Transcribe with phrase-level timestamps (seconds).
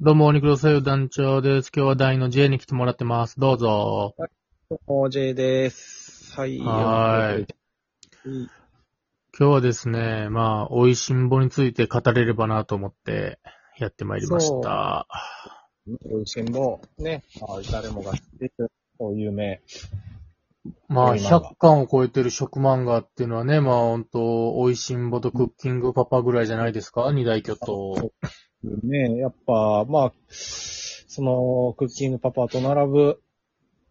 [0.00, 1.70] どうも、お肉のさゆ団長です。
[1.74, 3.38] 今日は大の J に来てもらってます。
[3.38, 4.16] どうぞ。
[4.68, 6.34] どうも J です。
[6.34, 6.58] はい。
[6.58, 7.46] はーいい。
[8.26, 8.48] 今
[9.38, 13.38] 日はですね、まあ、美味しんぼについて語れればなと思って
[13.78, 15.06] やってまいりました。
[16.12, 17.22] おいしんぼ、ね。
[17.40, 18.72] まあ、誰もが知ってる、
[19.14, 19.62] 有名。
[20.88, 27.12] まあ、美味しんぼ100巻を超えてる食漫画っていうのはね、まあ、本当美味しんぼとクッキングパパぐらいじゃないですか？
[27.12, 28.12] 二大巨頭。
[28.82, 33.20] ね、やっぱ、まあ、その、クッキングパパと並ぶ、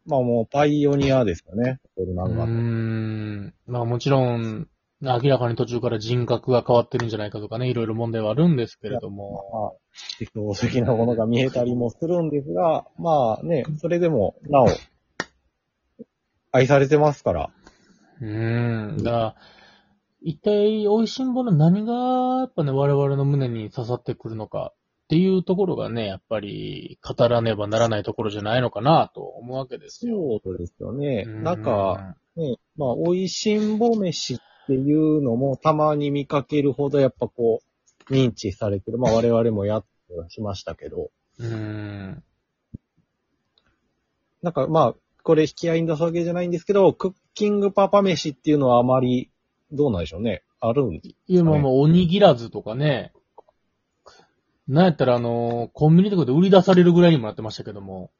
[0.05, 1.80] まあもうパイオニアですよね。
[1.95, 2.45] これんか。
[2.45, 3.54] ん。
[3.67, 4.67] まあ、もちろん、
[5.02, 9.50] 明らかに途中から人格が変わってるんじゃないかとかね、いろいろ問題はあるんですけれども。
[9.54, 9.72] まあ、
[10.20, 14.67] 理想的なものが見えたりもするんですが、まあね、それでも、なお、
[16.52, 17.50] 愛されてますから。
[18.22, 19.03] うーん。
[19.03, 19.36] だから、
[20.23, 30.39] 一体、美味しんぼの何が、やっぱね、我々の胸に刺さってくるのかっていうところがね、やっぱり、語らねばならないところじゃないのかなと思うわけですよ。
[30.42, 31.25] そうですよね。
[31.28, 37.62] うなんか、、ね、まあ、美味しんぼ飯っていうのもたまに見かけるほどやっぱこ
[38.09, 38.97] う、認知されてる。
[38.97, 42.23] まあ、我々もやってしましたけど、うーん。
[44.42, 49.30] なんかまあ、これ引き合いに出すわけじゃないんですけど、クッキングパパ飯っていうのはあまり、
[49.73, 50.43] どうなんでしょうね。
[50.59, 53.11] あるんいや、まあまあ、おにぎらずとかね、
[54.67, 58.11] なんやったらあの、コンビニとかで売り出されるぐらいにもなってましたけども。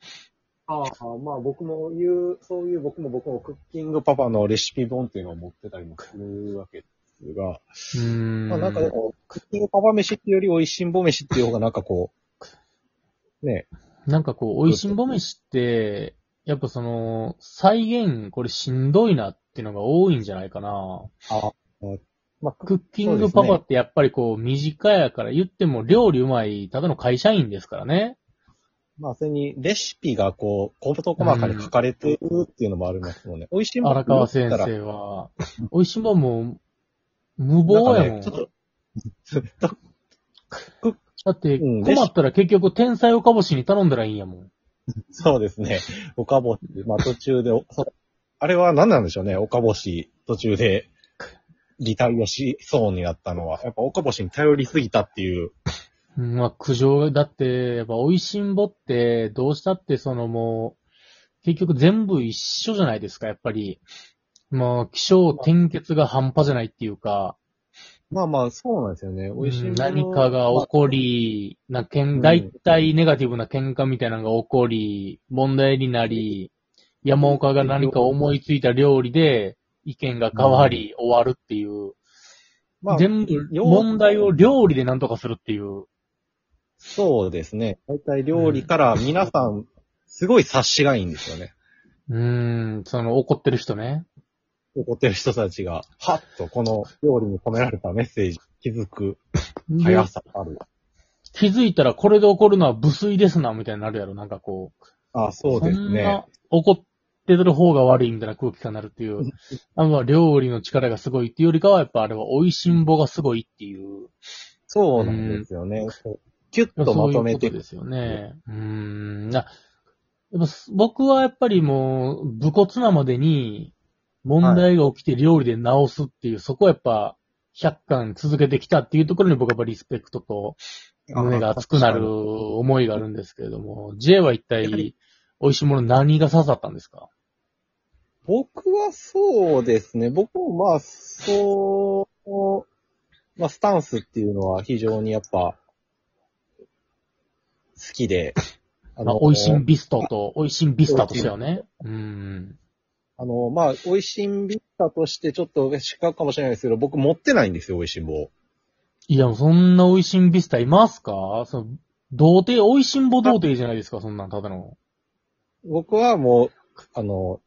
[0.68, 6.86] ああ、まあ僕も言う、そういう僕も僕もクッキングパパのレシピ本っていうのを持ってたりもするわけで
[7.22, 8.50] すが、うーん。
[8.50, 12.12] まあなんかでも、クッキングパパ飯っていうより美味しんぼ飯っていう方がなんかこ
[13.42, 13.68] う、ね、
[14.06, 16.16] なんかこう、美味しんぼ飯って、
[16.46, 21.04] やっぱその、再現、これしんどいなっていうのが多いんじゃないかな。
[21.30, 21.52] あ、
[22.42, 28.18] まあ、クッキングパパってやっぱりこう、身近やから言っても料理うまい、ただの会社員ですからね。
[29.00, 33.48] まあ、それに、レシピがこう、こと細かに書かれてるっていうのもありますもんね。
[33.52, 35.30] 美味しいもの荒川先生は、
[35.72, 36.58] 美味しんぼも
[37.38, 38.22] 無謀やもん。
[38.22, 38.50] なんかねちょっと、
[39.26, 39.78] ずっと、
[41.26, 44.52] だって、うん困ったら結局天才おかぼしに頼んだらいいんやもん。
[45.12, 45.80] そうですね。
[46.18, 47.52] おかぼし、まあ途中で、
[48.44, 49.38] あれは何なんでしょうね。
[49.38, 50.90] おかぼし、途中で、
[51.80, 55.52] リタイアしそうになったのは、やっぱおかぼしに頼りすぎたっていう。
[56.18, 63.80] うんまあ、苦情が、だって、やっぱ美味しんぼって、どうしたってそのもう、結局全部一緒じゃないですか、やっぱり。
[64.52, 67.38] もう、気象転結が半端じゃないっていうか、
[68.12, 69.32] まあまあ、そうなんですよね。
[69.32, 76.52] 美味しい何かが起こり、な、けうんん、大体ネガティブな喧嘩みたいなのが起こり、問題になり、
[77.04, 81.94] 山岡が何か思いついた料理で、意見が変わり、終わるっていう。
[82.82, 85.86] まあ、全部、問題を料理で何とかするっていう。
[86.78, 87.80] そうですね。
[87.88, 89.66] 大体料理から皆さん、
[90.08, 91.54] すごい察しがいいんですよね。
[92.10, 94.06] うーん、その怒ってる人ね。
[94.76, 99.18] 怒ってる人たちが、はっとこの料理に込められたメッセージ気づく
[99.70, 100.60] で速さある。
[101.34, 104.14] 気づいたらこれで怒るのは無粋ですな、みたいになるやろ。
[104.14, 104.86] なんかこう。
[105.14, 106.26] あそうですねそんな。
[106.50, 106.84] 怒っ
[107.26, 109.24] てる方が悪いみたいな空気感になるっていう。
[109.76, 114.08] あまあ料理の力がすごいっていうよりかは、やっぱあれは美味しんぼがすごいっていう。
[114.68, 115.88] そうなんですよね。
[115.90, 116.20] そう
[116.52, 118.34] キュッとそういうまとめてことですよね。
[118.48, 119.30] うーん。
[119.30, 119.46] な
[120.32, 123.74] やっぱ僕はやっぱりもう、武骨なまでに
[124.24, 127.18] 問題が起きて料理で直すっていう、そこはやっぱ、
[127.56, 130.56] 100巻続けてきたっていうところに僕はやっぱリスペクトと
[131.08, 132.04] 胸が熱くなる
[132.58, 134.96] 思いがあるんですけれども、J は一体美
[135.40, 137.10] 味しいもの何が刺さったんですか？
[138.26, 140.10] 僕はそうですね。
[140.10, 145.58] 僕もまあ、そう、まあ、スタンスっていうのは非常にやっぱ、
[147.76, 148.34] 好きで、
[148.96, 151.64] あ まあ、美味しんビストと、美味しんビスタとしたよね。
[151.84, 152.58] うん。
[153.18, 158.30] あの、まあ、美味しんビッタとしてちょっと失格かもしれないですけど、僕持ってないんですよ、美味しんぼ。
[159.08, 161.46] いや、そんな美味しんビスタいますか？
[161.48, 161.68] その
[162.12, 164.78] 童貞、美味しんぼ童貞じゃないですか、そんなん、ただの。
[165.66, 166.52] 僕はもう、
[166.94, 167.42] あの、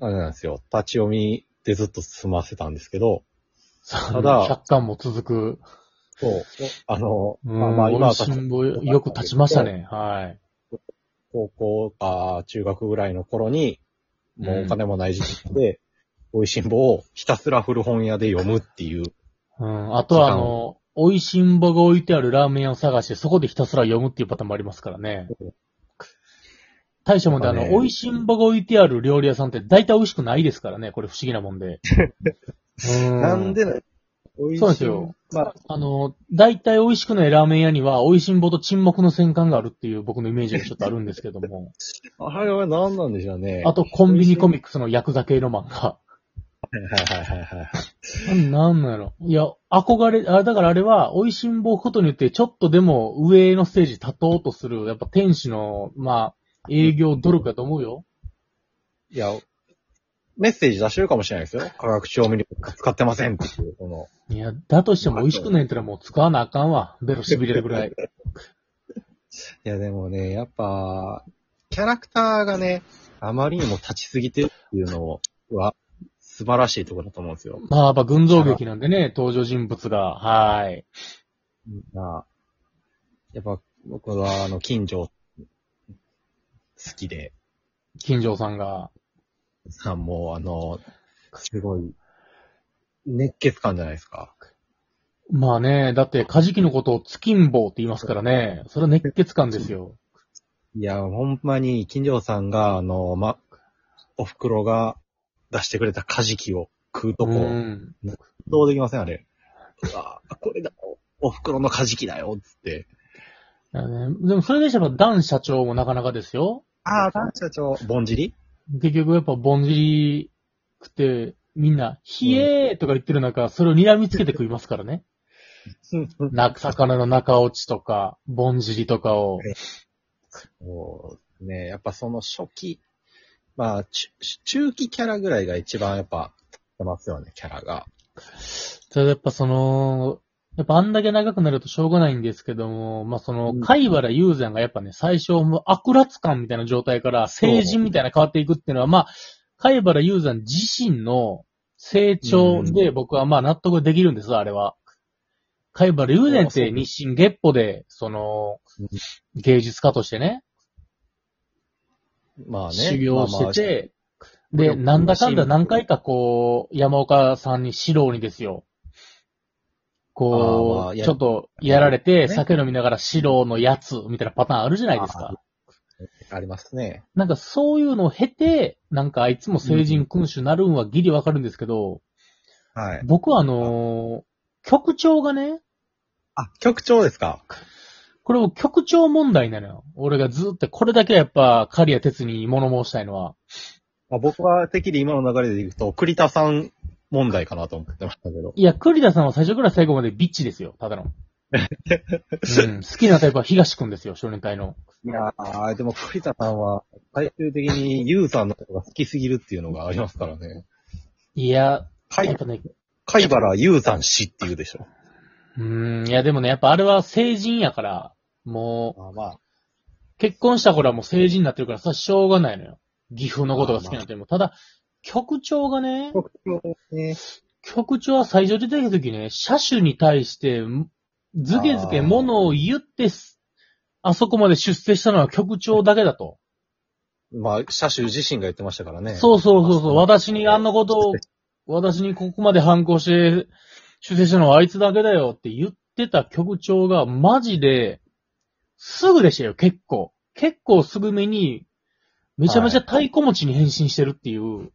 [0.00, 3.22] あれなんですよ、立ち読みでずっと済ませたんですけど、
[3.88, 5.58] ただ100巻も続く。
[6.20, 6.42] そう、
[6.86, 9.86] あの、うん、まあまあ今は美味しんぼよく立ちましたね。
[9.88, 10.38] はい。
[11.32, 13.80] 高校か中学ぐらいの頃に、
[14.36, 15.80] もうお金もない時期で、
[16.32, 19.04] 美味しんぼをひたすら古本屋で読むっていう。
[19.60, 19.96] うん。
[19.96, 25.28] あとは、あの、美味しんぼが置いてあるラーメン屋を探して、そこでひたすら読むっていうパターンもありますからね。
[27.08, 30.92] 大将もで、あの、美味しんぼが置いてある料理屋さんって大体美味しくないですからね。
[30.92, 31.80] これ不思議なもんで。
[33.08, 33.20] うん。
[33.22, 33.80] なんでな、
[34.36, 34.58] 美味しい。
[34.58, 35.14] そうですよ。
[35.32, 41.72] まあ、あの、大体美味しくないラーメン屋には、美味しんぼと沈黙の戦艦があるっていう僕のイメージがちょっとあるんですけども。
[42.20, 43.62] あれは何なんでしょうね。
[43.64, 45.96] あと、コンビニコミックスのヤクザ系の漫画。
[46.70, 48.50] はいはいはいはいはい。
[48.50, 49.14] なんなんやろ。
[49.22, 56.34] いや、憧れ、あ、だからあれは、美味しんぼうことによって、ちょっとでも上のステージ立とうとする、やっぱ天使の、まあ、
[56.68, 58.04] 営業努力だと思うよ。
[59.10, 59.32] いや、
[60.36, 61.70] メッセージ出してるかもしれないですよ。
[61.78, 62.46] 化学調味料
[62.76, 64.34] 使ってませんっていう、この。
[64.34, 66.96] いや、だとしても美味しくないったらもう使わなあかんわ。
[67.02, 67.92] ベロ痺れるぐらい。
[69.64, 71.24] いやでもね、やっぱ、
[71.70, 72.82] キャラクターがね、
[73.20, 75.20] あまりにも立ちすぎてるっていうの
[75.50, 75.74] は、
[76.20, 77.60] 素晴らしいところだと思うんですよ。
[77.68, 80.14] まあ、やっぱ群像劇なんでね、登場人物が。
[80.14, 80.84] はい。
[81.92, 82.26] まあ、
[83.32, 85.12] やっぱ、僕は、あの、近所、好
[86.96, 87.32] きで、
[87.98, 88.90] 金城さんが。
[89.70, 90.80] さんも、あの、
[91.34, 91.94] すごい、
[93.06, 94.34] 熱血感じゃないですか。
[95.30, 98.62] まあね、だって、カジキのことを月んぼうって言いますからね。
[98.68, 99.96] それは熱血感ですよ。
[100.74, 103.38] いや、ほんまに、金城さんが、あの、ま、
[104.16, 104.96] お袋が
[105.50, 107.94] 出してくれたカジキを食うとうこ、ん。
[108.46, 109.26] どうできませんあれ。
[109.92, 110.72] うわこれだ、
[111.20, 112.86] お袋のカジキだよ、つって。
[113.72, 113.82] ね
[114.20, 116.64] でも、それでしたら、ダン社長もなかなかですよ。
[116.90, 118.34] ああ、男社長、ぼんじり？
[118.80, 120.30] 結局、やっぱ、ぼんじり
[120.82, 125.04] 食って、みんな、ひえーとか言ってる中、それを睨みつけて食いますからね。
[126.32, 129.38] な、魚の中落ちとか、ぼんじりとかを。
[130.30, 132.80] そうね、やっぱその初期、
[133.56, 134.08] まあ、中
[134.44, 137.84] 中期キャラぐらいが一番やっぱ、立ってますよね、キャラが。
[138.90, 140.22] それでやっぱその、
[140.58, 149.06] やっぱあんだけ長くなるとしょうがないんですけども、まあそのうん、貝原雄山がやっぱね、最初もう悪辣感みたいな状態から成人みたいな変わっていくっていうのは、まあ、
[149.56, 151.44] 貝原雄山自身の
[151.76, 154.74] 成長で僕はまあ納得できるんです、あれは。
[155.72, 158.88] 貝原雄山って日進月歩で、そのうん、
[159.40, 160.42] 芸術家としてね、
[162.48, 162.74] まあね。
[162.74, 163.92] 修行してて、
[164.50, 168.64] まあまあで、なんだかんだ何回かこう、山岡さんに指導にですよ。
[170.18, 175.40] こう、ちょっとやられて、ね酒飲みながら指導のやつ、みたいなパターンあるじゃないですか。
[176.30, 177.04] ありますね。
[177.14, 182.00] なんかそういうのを経て、なんかあいつも成人君主なるんはギリわかるんですけど、
[182.74, 183.02] はい。
[183.04, 184.22] 僕はあのー
[184.64, 185.60] 局長がね、
[186.34, 187.44] あ、局長ですか
[188.24, 189.84] これも局長問題なのよ。
[189.94, 193.34] 俺がずっと、これだけはやっぱ、刈谷哲に物申したいのは。
[194.10, 196.72] まあ、僕はてっきり今の流れでいくと、栗田さん
[197.10, 198.52] 問題かなと思ってましたけど。
[198.54, 201.04] いや、栗田さんは最初から最後までビッチですよ、ただの。
[201.50, 204.76] うん、 好きなタイプは東くんですよ、少年隊の。
[205.04, 206.84] いやー、でも栗田さんは、
[207.14, 210.64] 最終的にユウさんのことが好きすぎるっていうのがありますからね。
[211.34, 212.60] いや、や貝っぱね、
[213.06, 214.86] 貝原雄山氏っていうでしょ。
[215.56, 218.14] うーん、いやでもね、やっぱあれは成人やから、
[218.44, 219.40] もう、まあまあ。
[220.18, 222.78] 結婚した頃はもう成人になってるからさ、しょうがないのよ。
[223.16, 224.26] 岐阜のことが好きになっても。
[224.26, 224.52] ただ、
[225.08, 227.16] 局長がね、局長ね。
[227.62, 230.62] 局長は最初出てきた時ね、車種に対して、
[231.34, 233.40] ずけずけ物を言ってす、
[234.02, 236.38] あそこまで出世したのは局長だけだと。
[237.32, 239.14] まあ、車種自身が言ってましたからね。
[239.14, 239.96] そうそうそうそう。
[239.96, 241.14] 私にあんなことを、
[241.66, 243.48] 私にここまで反抗して、
[244.00, 248.00] 出世したのはあいつだけだよって言ってた局長が、マジで、
[248.76, 250.12] すぐでしたよ、結構。
[250.34, 251.66] 結構すぐめに、
[252.36, 254.70] めちゃめちゃ太鼓持ちに変身してるっていう。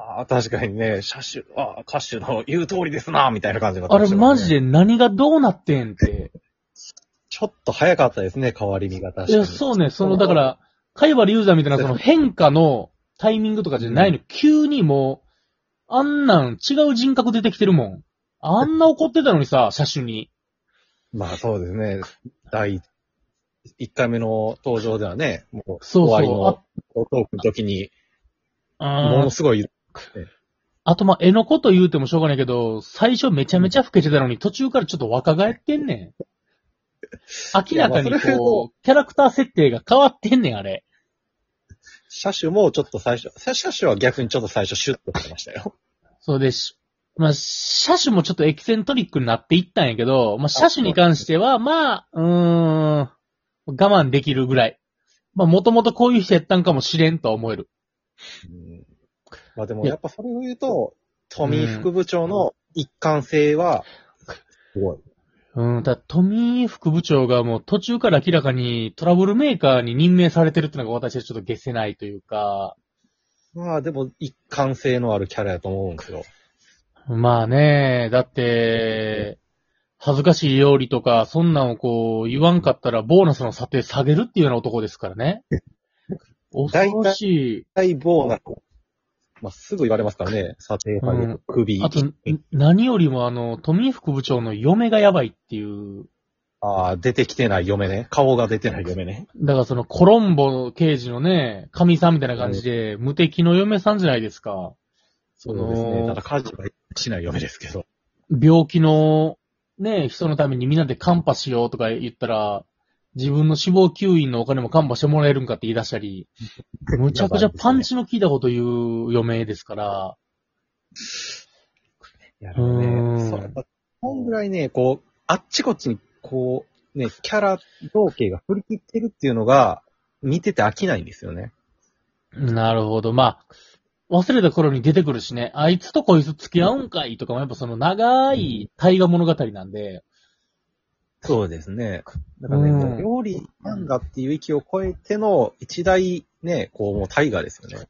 [0.00, 4.48] ああ、確かにね、車種、ああ、歌手の言う通りですな、みたいな感じが、あれマジ。
[4.48, 6.32] で何がどうなってんって。
[7.28, 9.56] ちょっと早かったですね、変わり身が確いや、かに。
[9.56, 10.58] そうね、その、だから、
[10.94, 15.28] 貝ーザーみたいなその変化のタイミングとかじゃないの、急にもう、
[15.88, 18.04] あんなん違う人格出てきてるもん。
[18.40, 20.30] あんな怒ってたのにさ、車種に。
[21.12, 22.00] まあそうですね。
[22.50, 22.80] 第
[23.78, 26.64] 1回目の登場ではね、もう、そうそう終わりの
[26.94, 27.90] トークの時に、
[28.78, 29.66] もあのすごい、
[30.84, 36.14] あと、まあ、絵のこと言うてもしょうがないけど、最初めちゃめちゃ老けてたのに、途中からちょっと若返ってんねん。
[37.54, 40.84] 明らかにこう、キャラクター設定が変わってんねん、あれ。
[42.08, 45.74] 車種もちょっと最初、車種は逆にちょっと最初シュッとしてましたよ。
[46.20, 46.76] そうでし、
[47.16, 53.12] まあ、車種もちょっとエキセントリックになっていったんやけど、まあ、車種に関しては、まあ、うーん、我
[53.66, 54.80] 慢できるぐらい。
[55.34, 57.68] まあ、もともとこういう人やったんかもしれんとは思える。
[58.48, 58.89] うん
[59.56, 60.94] まあでもやっぱそれを言うと、
[61.28, 63.84] 富井副部長の一貫性は、
[64.72, 64.98] すごい。
[65.56, 72.76] うん、だ富井副部長がもう途中から明らかにトラブルメーカーに任命されてるっていうのが私はちょっと消せないというか、
[73.54, 76.24] まあでも一貫性のあるキャラやと思うんですよ。
[77.08, 79.38] まあね、だって、
[79.98, 85.42] 恥ずかしい料理とか、そんなんをこう、言わんかったら、ボーナスの査定下げるっていうような男ですからね。
[86.52, 87.66] 恐ろしい。
[87.74, 88.42] 大ボーナス。
[89.42, 90.56] まあ、すぐ言われますからね。
[90.58, 91.82] 査定下げうん、首。
[91.82, 92.14] あと、ん
[92.52, 96.06] 何よりもあの、富井副部長の嫁がやばいっていう、
[96.62, 98.06] ああ、出てきてない嫁ね。
[98.10, 99.26] 顔が出てない嫁ね。
[99.36, 104.74] だからそのコロンボ刑事のね、神さんみたいな感じで、無敵の嫁さんじゃないですか。
[105.36, 106.02] そそうですね。
[106.02, 106.66] のただ、家事は
[106.96, 107.86] しない嫁ですけど。
[108.30, 109.38] 病気の
[109.78, 112.64] ね、人のためにみんなでカンパしようとか言ったら、
[113.16, 116.28] 自分の死亡吸引のお金もカンパしてもらえるんかって言い出したり、
[116.98, 118.62] むちゃくちゃパンチの効いたこと言
[119.06, 120.16] う嫁ですから、
[122.40, 123.66] いや、でもうーんね、そう、やっぱ、
[124.00, 126.64] こんぐらいね、こう、あっちこっちに、こ
[126.94, 127.58] う、ね、キャラ
[127.92, 129.82] 造形が振り切ってるっていうのが、
[130.22, 131.52] 見てて飽きないんですよね。
[132.32, 133.12] なるほど。
[133.12, 133.46] まあ、
[134.10, 140.02] 忘れた頃に出てくるしね、あいつとこいつ付き合うんかいとかもやっぱその長い大河物語なんで、
[141.22, 142.02] そうですね。
[142.40, 147.86] だからね、うんもう料理漫画っていう域を超えての一大、ね、こう、もう大河ですよね。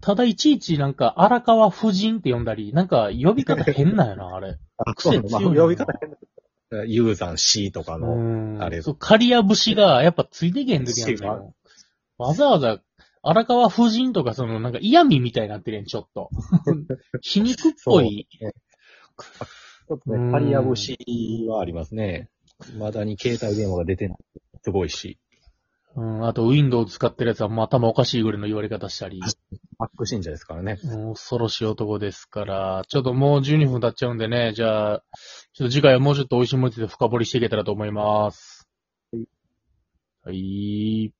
[0.00, 4.58] ただいちいちなんか荒川夫人って呼んだり、なんか呼び方変なんよな、あれ。
[4.76, 11.54] あ癖強いな呼び方変だけどユーザン C とかうの、んあれそう、刈谷節がやっぱついてけん時やん。
[12.18, 12.80] わざわざ
[13.22, 16.30] 荒川夫人とかそのなんか嫌味みたいになってるやん、ちょっと。
[17.22, 18.26] 皮肉っぽい。
[18.30, 20.96] ちょっとうんね、パリア節
[21.48, 22.28] はありますね。
[22.78, 24.18] まだに携帯電話が出てない。
[24.62, 25.18] すごいし。
[25.94, 29.20] うん、あと、Windows 使ってるやつはもう頭おかしいぐらいの言われ方したり。
[29.78, 30.78] マック信者ですからね。
[31.12, 35.02] 恐ろしい男ですから、ちょっともう12分経っちゃうんでね、じゃあ、
[35.52, 38.66] ちょっと次回はもうちょっと美味しいものについて深掘りしていけたらと思います。
[40.24, 41.12] はい。